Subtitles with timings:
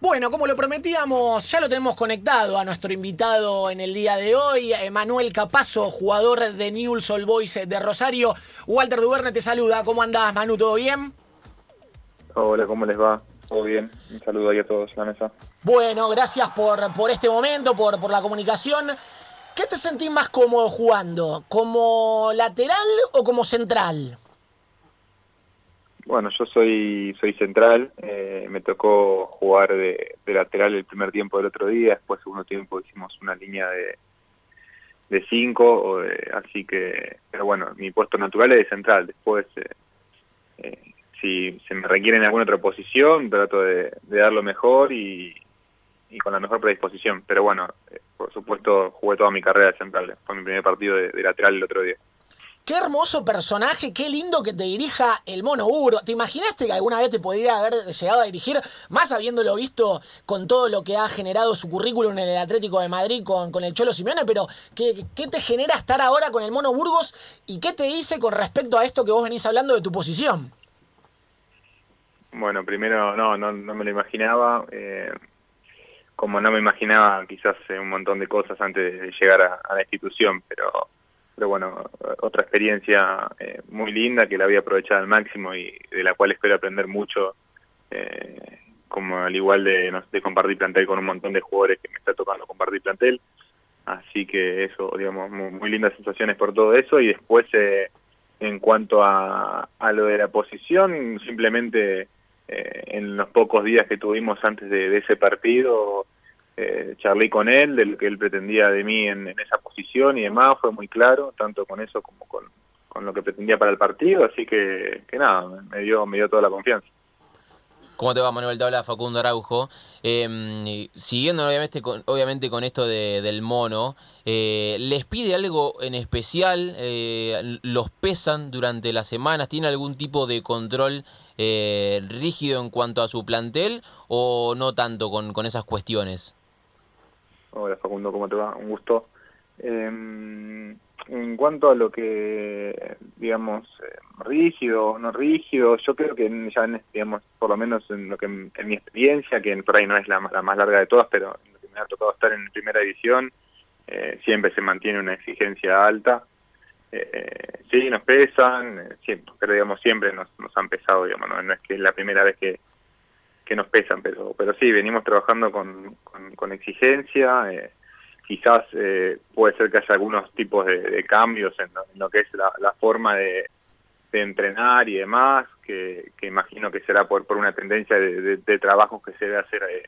[0.00, 4.36] Bueno, como lo prometíamos, ya lo tenemos conectado a nuestro invitado en el día de
[4.36, 8.32] hoy, Manuel Capazo, jugador de Newell's Old Boys de Rosario.
[8.68, 9.82] Walter Duverne te saluda.
[9.82, 10.56] ¿Cómo andás, Manu?
[10.56, 11.12] ¿Todo bien?
[12.34, 13.20] Hola, ¿cómo les va?
[13.48, 13.90] Todo bien.
[14.12, 15.32] Un saludo ahí a todos en la mesa.
[15.64, 18.86] Bueno, gracias por, por este momento, por, por la comunicación.
[19.56, 21.44] ¿Qué te sentís más cómodo jugando?
[21.48, 24.16] ¿Como lateral o como central?
[26.08, 31.48] Bueno, yo soy soy central, eh, me tocó jugar de, lateral el primer tiempo del
[31.48, 33.98] otro día, después segundo tiempo hicimos una línea de
[35.10, 36.00] de cinco,
[36.32, 39.68] así que, pero bueno, mi puesto natural es de central, después eh,
[40.56, 40.78] eh,
[41.20, 45.34] si se me requiere en alguna otra posición, trato de, dar lo mejor y,
[46.24, 47.68] con la mejor predisposición, pero bueno,
[48.16, 51.64] por supuesto jugué toda mi carrera de central, fue mi primer partido de lateral el
[51.64, 51.96] otro día.
[52.68, 56.00] Qué hermoso personaje, qué lindo que te dirija el mono Uro.
[56.04, 58.58] ¿Te imaginaste que alguna vez te podría haber llegado a dirigir,
[58.90, 62.90] más habiéndolo visto con todo lo que ha generado su currículum en el Atlético de
[62.90, 64.26] Madrid con, con el Cholo Simeone?
[64.26, 68.20] Pero, ¿qué, ¿qué, te genera estar ahora con el mono Burgos y qué te dice
[68.20, 70.52] con respecto a esto que vos venís hablando de tu posición?
[72.32, 74.66] Bueno, primero, no, no, no me lo imaginaba.
[74.70, 75.10] Eh,
[76.14, 80.42] como no me imaginaba quizás un montón de cosas antes de llegar a la institución,
[80.46, 80.90] pero
[81.38, 81.84] pero bueno,
[82.20, 86.32] otra experiencia eh, muy linda que la había aprovechado al máximo y de la cual
[86.32, 87.36] espero aprender mucho,
[87.92, 88.58] eh,
[88.88, 92.12] como al igual de, de compartir plantel con un montón de jugadores que me está
[92.12, 93.20] tocando compartir plantel.
[93.86, 96.98] Así que eso, digamos, muy, lindas sensaciones por todo eso.
[96.98, 97.88] Y después, eh,
[98.40, 102.08] en cuanto a, a lo de la posición, simplemente
[102.48, 106.04] en los pocos días que tuvimos antes de ese partido,
[106.60, 110.22] eh, charlé con él de lo que él pretendía de mí en, esa posición y
[110.22, 112.44] demás, fue muy claro, tanto con eso como con,
[113.00, 116.42] lo que pretendía para el partido, así que, que nada, me dio, me dio toda
[116.42, 116.88] la confianza.
[117.98, 118.56] ¿Cómo te va, Manuel?
[118.56, 119.68] Te habla Facundo Araujo.
[120.04, 126.74] Em, siguiendo obviamente con, obviamente con esto del mono, eh, ¿les pide algo en especial?
[126.76, 129.48] Eh, ¿Los pesan durante las semanas?
[129.48, 131.04] ¿Tiene algún tipo de control
[131.38, 136.36] eh, rígido en cuanto a su plantel o no tanto con, con esas cuestiones?
[137.50, 138.54] Hola Facundo, ¿cómo te va?
[138.56, 139.06] Un gusto.
[139.58, 140.76] Em,
[141.08, 146.64] en cuanto a lo que, digamos, eh, rígido o no rígido, yo creo que ya,
[146.64, 149.96] en, digamos, por lo menos en lo que en, mi experiencia, que por ahí no
[149.96, 152.50] es la, más larga de todas, pero en lo que me ha tocado estar en
[152.50, 153.32] primera división,
[153.86, 156.24] eh, siempre se mantiene una exigencia alta.
[156.92, 161.52] Eh, sí, nos pesan, eh, siempre, pero digamos, siempre nos, nos han pesado, digamos, no
[161.52, 162.60] es que es la primera vez que,
[163.48, 165.96] que nos pesan, pero pero sí, venimos trabajando con,
[166.36, 167.70] con, exigencia, eh,
[168.26, 172.72] quizás eh, puede ser que haya algunos tipos de, cambios en lo, que es la,
[172.72, 173.46] forma de,
[174.12, 179.12] entrenar y demás, que, imagino que será por, por una tendencia de, de, trabajos que
[179.12, 179.82] se debe hacer eh,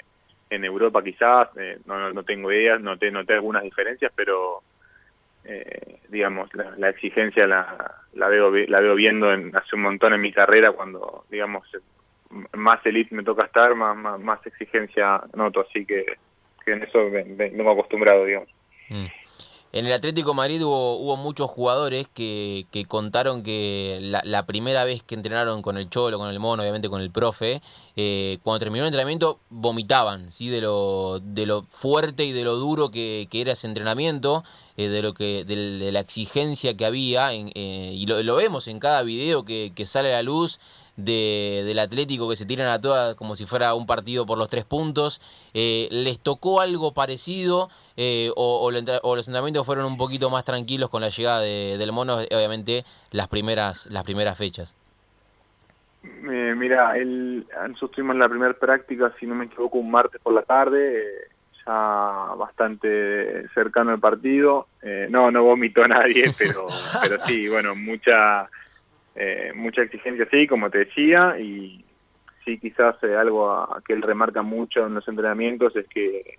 [0.48, 1.48] en Europa quizás,
[1.84, 4.62] no, no, tengo ideas, noté, noté algunas diferencias, pero
[6.08, 10.32] digamos, la, exigencia la, la, veo, la veo viendo en, hace un montón en mi
[10.32, 11.66] carrera cuando, digamos,
[12.52, 16.04] más elite me toca estar, más, más, exigencia noto, así que,
[16.66, 18.48] en eso vengo acostumbrado, digamos.
[18.88, 19.06] Mm.
[19.72, 25.04] En el Atlético Madrid hubo, hubo muchos jugadores que, que contaron que la, primera vez
[25.04, 27.62] que entrenaron con el Cholo, con el Mono, obviamente con el profe,
[27.94, 30.48] eh, cuando terminó el entrenamiento vomitaban, ¿sí?
[30.48, 34.42] de, lo, de lo fuerte y de lo duro que, que era ese entrenamiento,
[34.76, 38.66] eh, de, lo que, de, la exigencia que había, en, eh, y lo, lo, vemos
[38.66, 40.58] en cada video que, que sale a la luz
[41.04, 44.48] de, del Atlético que se tiran a todas como si fuera un partido por los
[44.48, 45.20] tres puntos.
[45.54, 51.02] Eh, ¿Les tocó algo parecido eh, o, los entrenamientos fueron un poquito más tranquilos con
[51.02, 54.76] la llegada del mono, obviamente las primeras, las primeras fechas?
[56.02, 60.32] Eh, mira, el, nosotros tuvimos la primera práctica, si no me equivoco, un martes por
[60.32, 61.28] la tarde,
[61.66, 64.68] ya bastante cercano al partido.
[65.10, 66.66] no, no vomitó nadie, pero,
[67.02, 68.48] pero sí, bueno, mucha
[69.14, 71.84] eh, mucha exigencia, sí, como te decía, y
[72.44, 76.38] sí, quizás eh, algo a, que él remarca mucho en los entrenamientos es que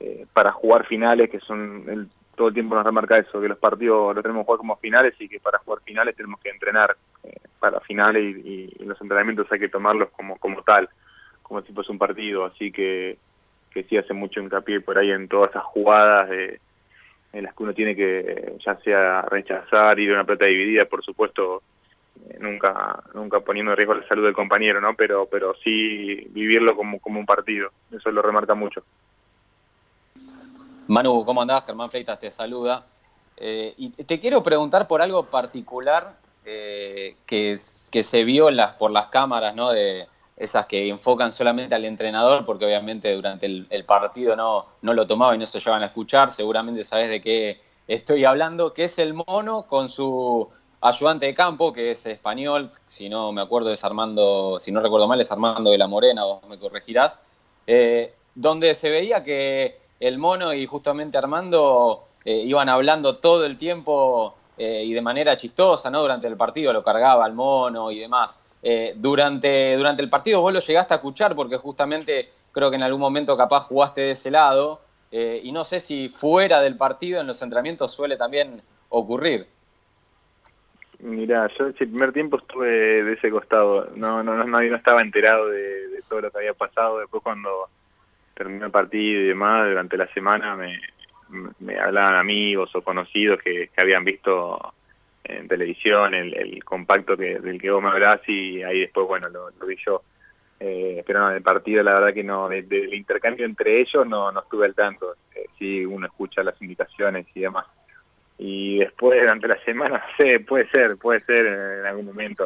[0.00, 3.58] eh, para jugar finales, que son, él todo el tiempo nos remarca eso, que los
[3.58, 6.96] partidos los tenemos que jugar como finales y que para jugar finales tenemos que entrenar
[7.58, 10.88] para finales y, los entrenamientos hay que tomarlos como, como tal,
[11.42, 13.18] como si fuese un partido, así que,
[13.70, 16.60] que sí hace mucho hincapié por ahí en todas esas jugadas de
[17.32, 21.04] en las que uno tiene que ya sea rechazar, ir a una plata dividida, por
[21.04, 21.62] supuesto,
[22.38, 24.94] nunca nunca poniendo en riesgo la salud del compañero, ¿no?
[24.94, 28.82] Pero pero sí vivirlo como, como un partido, eso lo remarca mucho.
[30.88, 31.64] Manu, ¿cómo andás?
[31.66, 32.84] Germán Freitas te saluda.
[33.36, 36.14] Eh, y te quiero preguntar por algo particular
[36.44, 37.56] eh, que,
[37.90, 39.70] que se vio por las cámaras ¿no?
[39.70, 40.06] de,
[40.40, 45.34] esas que enfocan solamente al entrenador, porque obviamente durante el, partido no, no lo tomaba
[45.34, 49.12] y no se llevan a escuchar, seguramente sabes de qué estoy hablando, que es el
[49.12, 50.48] mono con su
[50.80, 55.06] ayudante de campo, que es español, si no me acuerdo es Armando, si no recuerdo
[55.06, 57.20] mal es Armando de la Morena, vos me corregirás,
[57.66, 63.58] eh, donde se veía que el mono y justamente Armando eh, iban hablando todo el
[63.58, 66.00] tiempo eh, y de manera chistosa, ¿no?
[66.00, 68.40] Durante el partido lo cargaba al mono y demás.
[68.96, 73.00] durante, durante el partido vos lo llegaste a escuchar porque justamente creo que en algún
[73.00, 74.80] momento capaz jugaste de ese lado
[75.10, 79.48] y no sé si fuera del partido en los entrenamientos suele también ocurrir.
[81.02, 82.68] Mira, yo el primer tiempo estuve
[83.02, 86.98] de ese costado, no no no, no estaba enterado de, todo lo que había pasado.
[86.98, 87.68] Después cuando
[88.34, 90.78] terminó el partido y demás, durante la semana me,
[91.60, 94.74] me hablaban amigos o conocidos que, habían visto
[95.24, 99.66] en televisión el, compacto que, del que vos me hablás y ahí después, bueno, lo,
[99.66, 100.02] vi yo.
[100.58, 104.40] Eh, pero no, el partido la verdad que no, del intercambio entre ellos no, no
[104.40, 105.14] estuve al tanto.
[105.34, 107.66] Eh, sí, uno escucha las indicaciones y demás
[108.42, 112.44] y después durante la semana, no sé, puede ser, puede ser en algún momento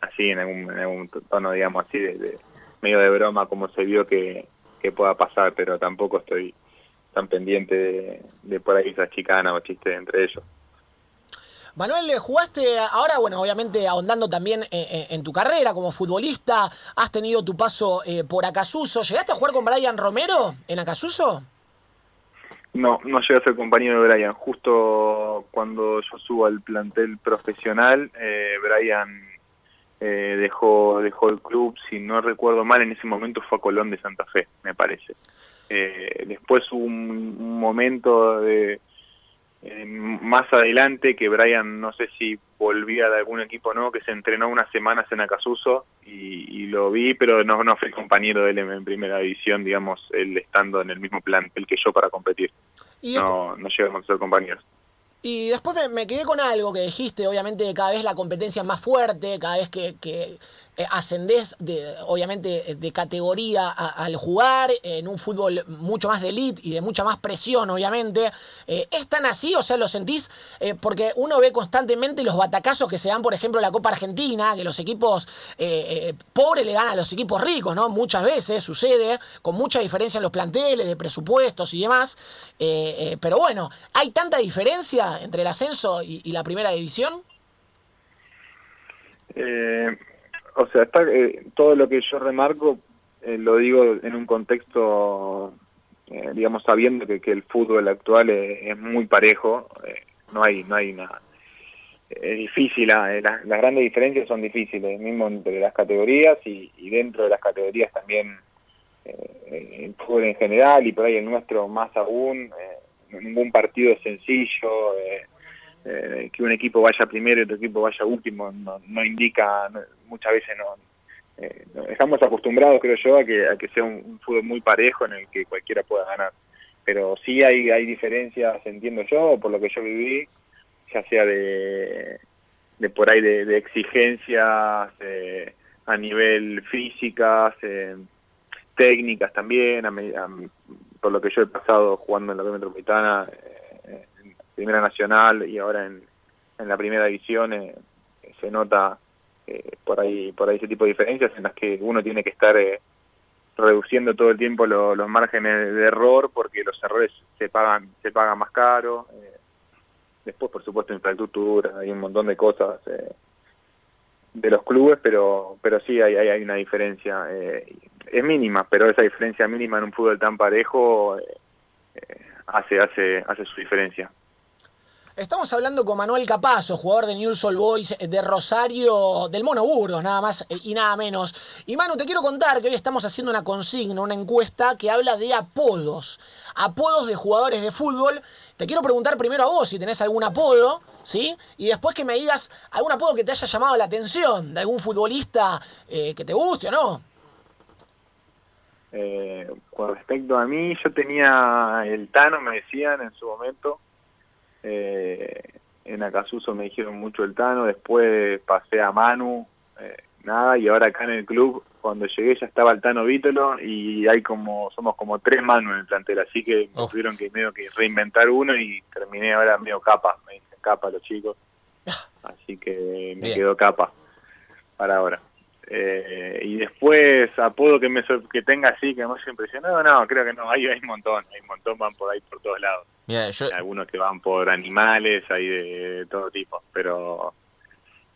[0.00, 2.36] así, en algún, en algún tono, digamos así, de,
[2.80, 4.48] medio de broma como se vio que,
[4.94, 6.54] pueda pasar, pero tampoco estoy
[7.12, 10.44] tan pendiente de, por ahí esa chicana o chiste entre ellos.
[11.74, 17.56] Manuel, jugaste ahora, bueno, obviamente ahondando también en, tu carrera como futbolista, has tenido tu
[17.56, 19.02] paso eh, por Acasuso.
[19.02, 21.42] ¿Llegaste a jugar con Brian Romero en Acasuso?
[22.76, 24.32] No, no llegué a ser compañero de Brian.
[24.32, 29.22] Justo cuando yo subo al plantel profesional, eh, Brian
[30.00, 33.90] eh, dejó, dejó el club, si no recuerdo mal, en ese momento fue a Colón
[33.90, 35.14] de Santa Fe, me parece.
[35.70, 38.80] Eh, después hubo un momento de,
[39.62, 44.12] eh, más adelante que Brian no sé si volvía de algún equipo no que se
[44.12, 48.58] entrenó unas semanas en Acasuso y, lo vi pero no no fui compañero de él
[48.58, 52.50] en, primera división digamos él estando en el mismo plantel que yo para competir
[53.14, 54.64] no no llegamos a ser compañeros.
[55.22, 58.80] y después me, quedé con algo que dijiste, obviamente cada vez la competencia es más
[58.80, 60.38] fuerte, cada vez que, que
[60.90, 66.72] ascendés, de, obviamente, de categoría al jugar en un fútbol mucho más de elite y
[66.72, 68.30] de mucha más presión, obviamente.
[68.66, 69.54] Eh, ¿Es tan así?
[69.54, 70.30] O sea, ¿lo sentís?
[70.60, 73.88] Eh, porque uno ve constantemente los batacazos que se dan, por ejemplo, en la Copa
[73.88, 75.28] Argentina, que los equipos
[76.32, 77.88] pobres le ganan a los equipos ricos, ¿no?
[77.88, 82.16] Muchas veces sucede, con mucha diferencia en los planteles, de presupuestos y demás.
[83.20, 87.22] pero bueno, ¿hay tanta diferencia entre el ascenso y, y la primera división?
[89.34, 89.96] Eh
[90.56, 92.78] o sea, está, eh, todo lo que yo remarco
[93.22, 95.52] eh, lo digo en un contexto,
[96.08, 99.68] eh, digamos, sabiendo que, que, el fútbol actual es, muy parejo,
[100.32, 101.20] no hay no hay nada.
[102.08, 107.30] Es difícil, las, las grandes diferencias son difíciles, mismo entre las categorías y, dentro de
[107.30, 108.38] las categorías también
[109.04, 112.50] el fútbol en general y por ahí el nuestro más aún,
[113.10, 114.98] ningún partido es sencillo.
[114.98, 115.26] Eh,
[115.88, 119.70] eh, que un equipo vaya primero y otro equipo vaya último no, indica,
[120.06, 120.56] muchas veces
[121.38, 125.04] eh, no, estamos acostumbrados creo yo a que, a que sea un, fútbol muy parejo
[125.06, 126.32] en el que cualquiera pueda ganar,
[126.84, 130.28] pero sí hay, hay diferencias, entiendo yo, por lo que yo viví,
[130.92, 132.18] ya sea de,
[132.78, 135.52] de por ahí de, exigencias eh,
[135.86, 137.54] a nivel físicas,
[138.76, 139.84] técnicas también,
[141.00, 143.26] por lo que yo he pasado jugando en la metropolitana,
[144.56, 146.02] Primera Nacional y ahora en,
[146.58, 147.74] en la Primera División eh,
[148.40, 148.98] se nota
[149.46, 152.30] eh, por ahí por ahí ese tipo de diferencias en las que uno tiene que
[152.30, 152.80] estar eh,
[153.56, 158.38] reduciendo todo el tiempo los márgenes de error porque los errores se pagan se pagan
[158.38, 159.06] más caro
[160.24, 162.80] después por supuesto infraestructura hay un montón de cosas
[164.34, 169.02] de los clubes pero pero sí hay hay, hay una diferencia es mínima pero esa
[169.02, 171.16] diferencia mínima en un fútbol tan parejo
[172.46, 174.10] hace hace hace su diferencia
[175.16, 180.02] Estamos hablando con Manuel Capazo, jugador de Newell's Old Boys de Rosario, del Mono Burgos,
[180.02, 181.64] nada más y nada menos.
[181.64, 185.16] Y Manu, te quiero contar que hoy estamos haciendo una consigna, una encuesta que habla
[185.16, 186.20] de apodos.
[186.54, 188.12] Apodos de jugadores de fútbol.
[188.58, 191.34] Te quiero preguntar primero a vos si tenés algún apodo, ¿sí?
[191.56, 194.80] Y después que me digas algún apodo que te haya llamado la atención, de algún
[194.80, 195.58] futbolista
[195.88, 197.00] eh, que te guste o no.
[198.92, 203.80] Eh, con respecto a mí, yo tenía el Tano, me decían en su momento
[204.68, 205.42] eh,
[205.84, 209.46] en Acasuso me dijeron mucho el Tano, después pasé a Manu,
[209.80, 213.60] eh, nada, y ahora acá en el club, cuando llegué ya estaba el Tano Vítolo
[213.60, 216.88] y hay como, somos como tres Manu en el plantel, así que oh.
[216.88, 221.02] tuvieron que medio que reinventar uno y terminé ahora medio capa, me dicen capa los
[221.02, 221.36] chicos,
[222.24, 223.92] así que me quedó capa
[224.76, 225.20] para ahora.
[225.68, 230.24] Eh, y después, apodo que me que tenga así, que me haya impresionado, no, creo
[230.24, 232.86] que no, hay, hay un montón, hay un montón, van por ahí por todos lados.
[233.52, 237.34] Algunos que van por animales, hay de, todo tipo, pero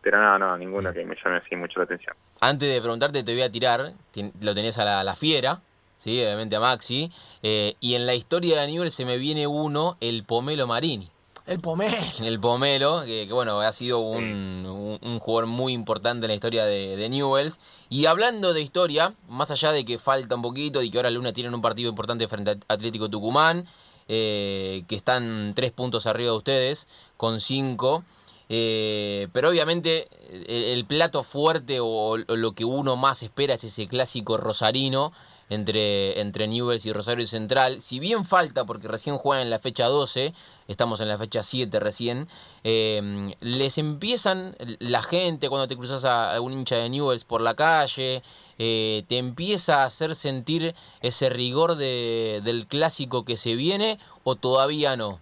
[0.02, 2.16] pero no, no, ninguno que me llame así mucho la atención.
[2.40, 3.92] Antes de preguntarte, te voy a tirar,
[4.40, 5.60] lo tenés a la, fiera,
[5.96, 6.22] ¿sí?
[6.22, 7.10] obviamente a Maxi,
[7.42, 11.09] eh, y en la historia de Newell se me viene uno, el Pomelo Marini.
[11.46, 11.96] El Pomelo.
[12.20, 17.60] El Pomelo, que, bueno, ha sido un, jugador muy importante en la historia de, Newells.
[17.88, 21.32] Y hablando de historia, más allá de que falta un poquito y que ahora Luna
[21.32, 23.66] tienen un partido importante frente a Atlético Tucumán,
[24.08, 28.04] eh, que están tres puntos arriba de ustedes, con cinco.
[28.52, 30.08] Eh, pero obviamente
[30.48, 35.12] el, plato fuerte o, lo que uno más espera es ese clásico rosarino
[35.50, 37.82] entre, entre Newells y Rosario Central.
[37.82, 40.32] Si bien falta, porque recién juegan en la fecha 12,
[40.68, 42.28] estamos en la fecha 7 recién,
[42.64, 47.54] eh, les empiezan la gente cuando te cruzas a algún hincha de Newells por la
[47.54, 48.22] calle,
[48.58, 54.36] eh, te empieza a hacer sentir ese rigor de, del clásico que se viene o
[54.36, 55.20] todavía no?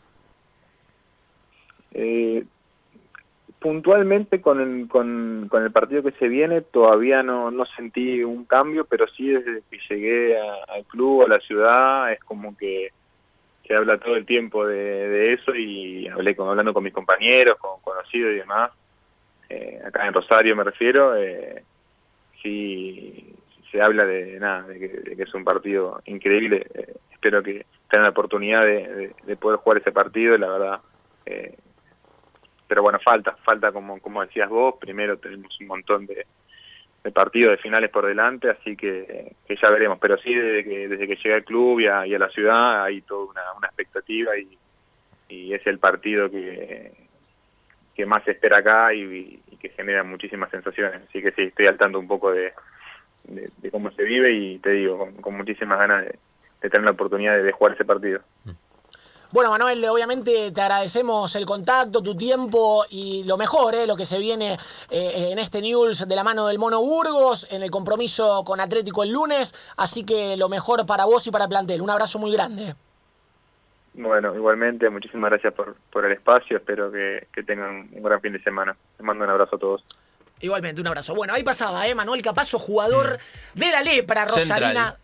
[1.92, 2.44] Eh,
[3.60, 8.84] puntualmente con el, con, el partido que se viene todavía no, no sentí un cambio,
[8.84, 12.92] pero sí desde que llegué al club, a la ciudad, es como que
[13.66, 17.80] se habla todo el tiempo de, eso y hablé con, hablando con mis compañeros, con
[17.82, 18.70] conocidos y demás,
[19.48, 21.62] eh, acá en Rosario me refiero, eh,
[22.42, 23.34] sí
[23.70, 28.10] se habla de nada, de que, es un partido increíble, eh, espero que tengan la
[28.10, 30.80] oportunidad de, de, poder jugar ese partido, la verdad
[31.26, 31.54] eh,
[32.68, 36.26] pero bueno, falta, falta como, como decías vos, primero tenemos un montón de,
[37.12, 41.16] partidos de finales por delante, así que, ya veremos, pero sí desde que, desde que
[41.16, 44.58] llegué al club y a, la ciudad hay toda una, expectativa y,
[45.30, 46.90] es el partido que,
[47.94, 51.76] que más se espera acá y, que genera muchísimas sensaciones, así que sí, estoy al
[51.76, 52.52] tanto un poco de,
[53.72, 57.74] cómo se vive y te digo, con, muchísimas ganas de, tener la oportunidad de, jugar
[57.74, 58.20] ese partido.
[58.44, 58.50] Mm.
[59.30, 64.06] Bueno, Manuel, obviamente te agradecemos el contacto, tu tiempo y lo mejor, eh, lo que
[64.06, 64.56] se viene
[64.90, 69.02] eh, en este News de la mano del Mono Burgos, en el compromiso con Atlético
[69.02, 69.74] el lunes.
[69.76, 71.82] Así que lo mejor para vos y para el plantel.
[71.82, 72.74] Un abrazo muy grande.
[73.92, 76.56] Bueno, igualmente, muchísimas gracias por, por el espacio.
[76.56, 78.74] Espero que, tengan un gran fin de semana.
[78.96, 79.84] Les mando un abrazo a todos.
[80.40, 81.14] Igualmente, un abrazo.
[81.14, 81.94] Bueno, ahí pasaba, ¿eh?
[81.94, 83.18] Manuel Capazo, jugador
[83.54, 84.96] de la Lepra, Rosarina.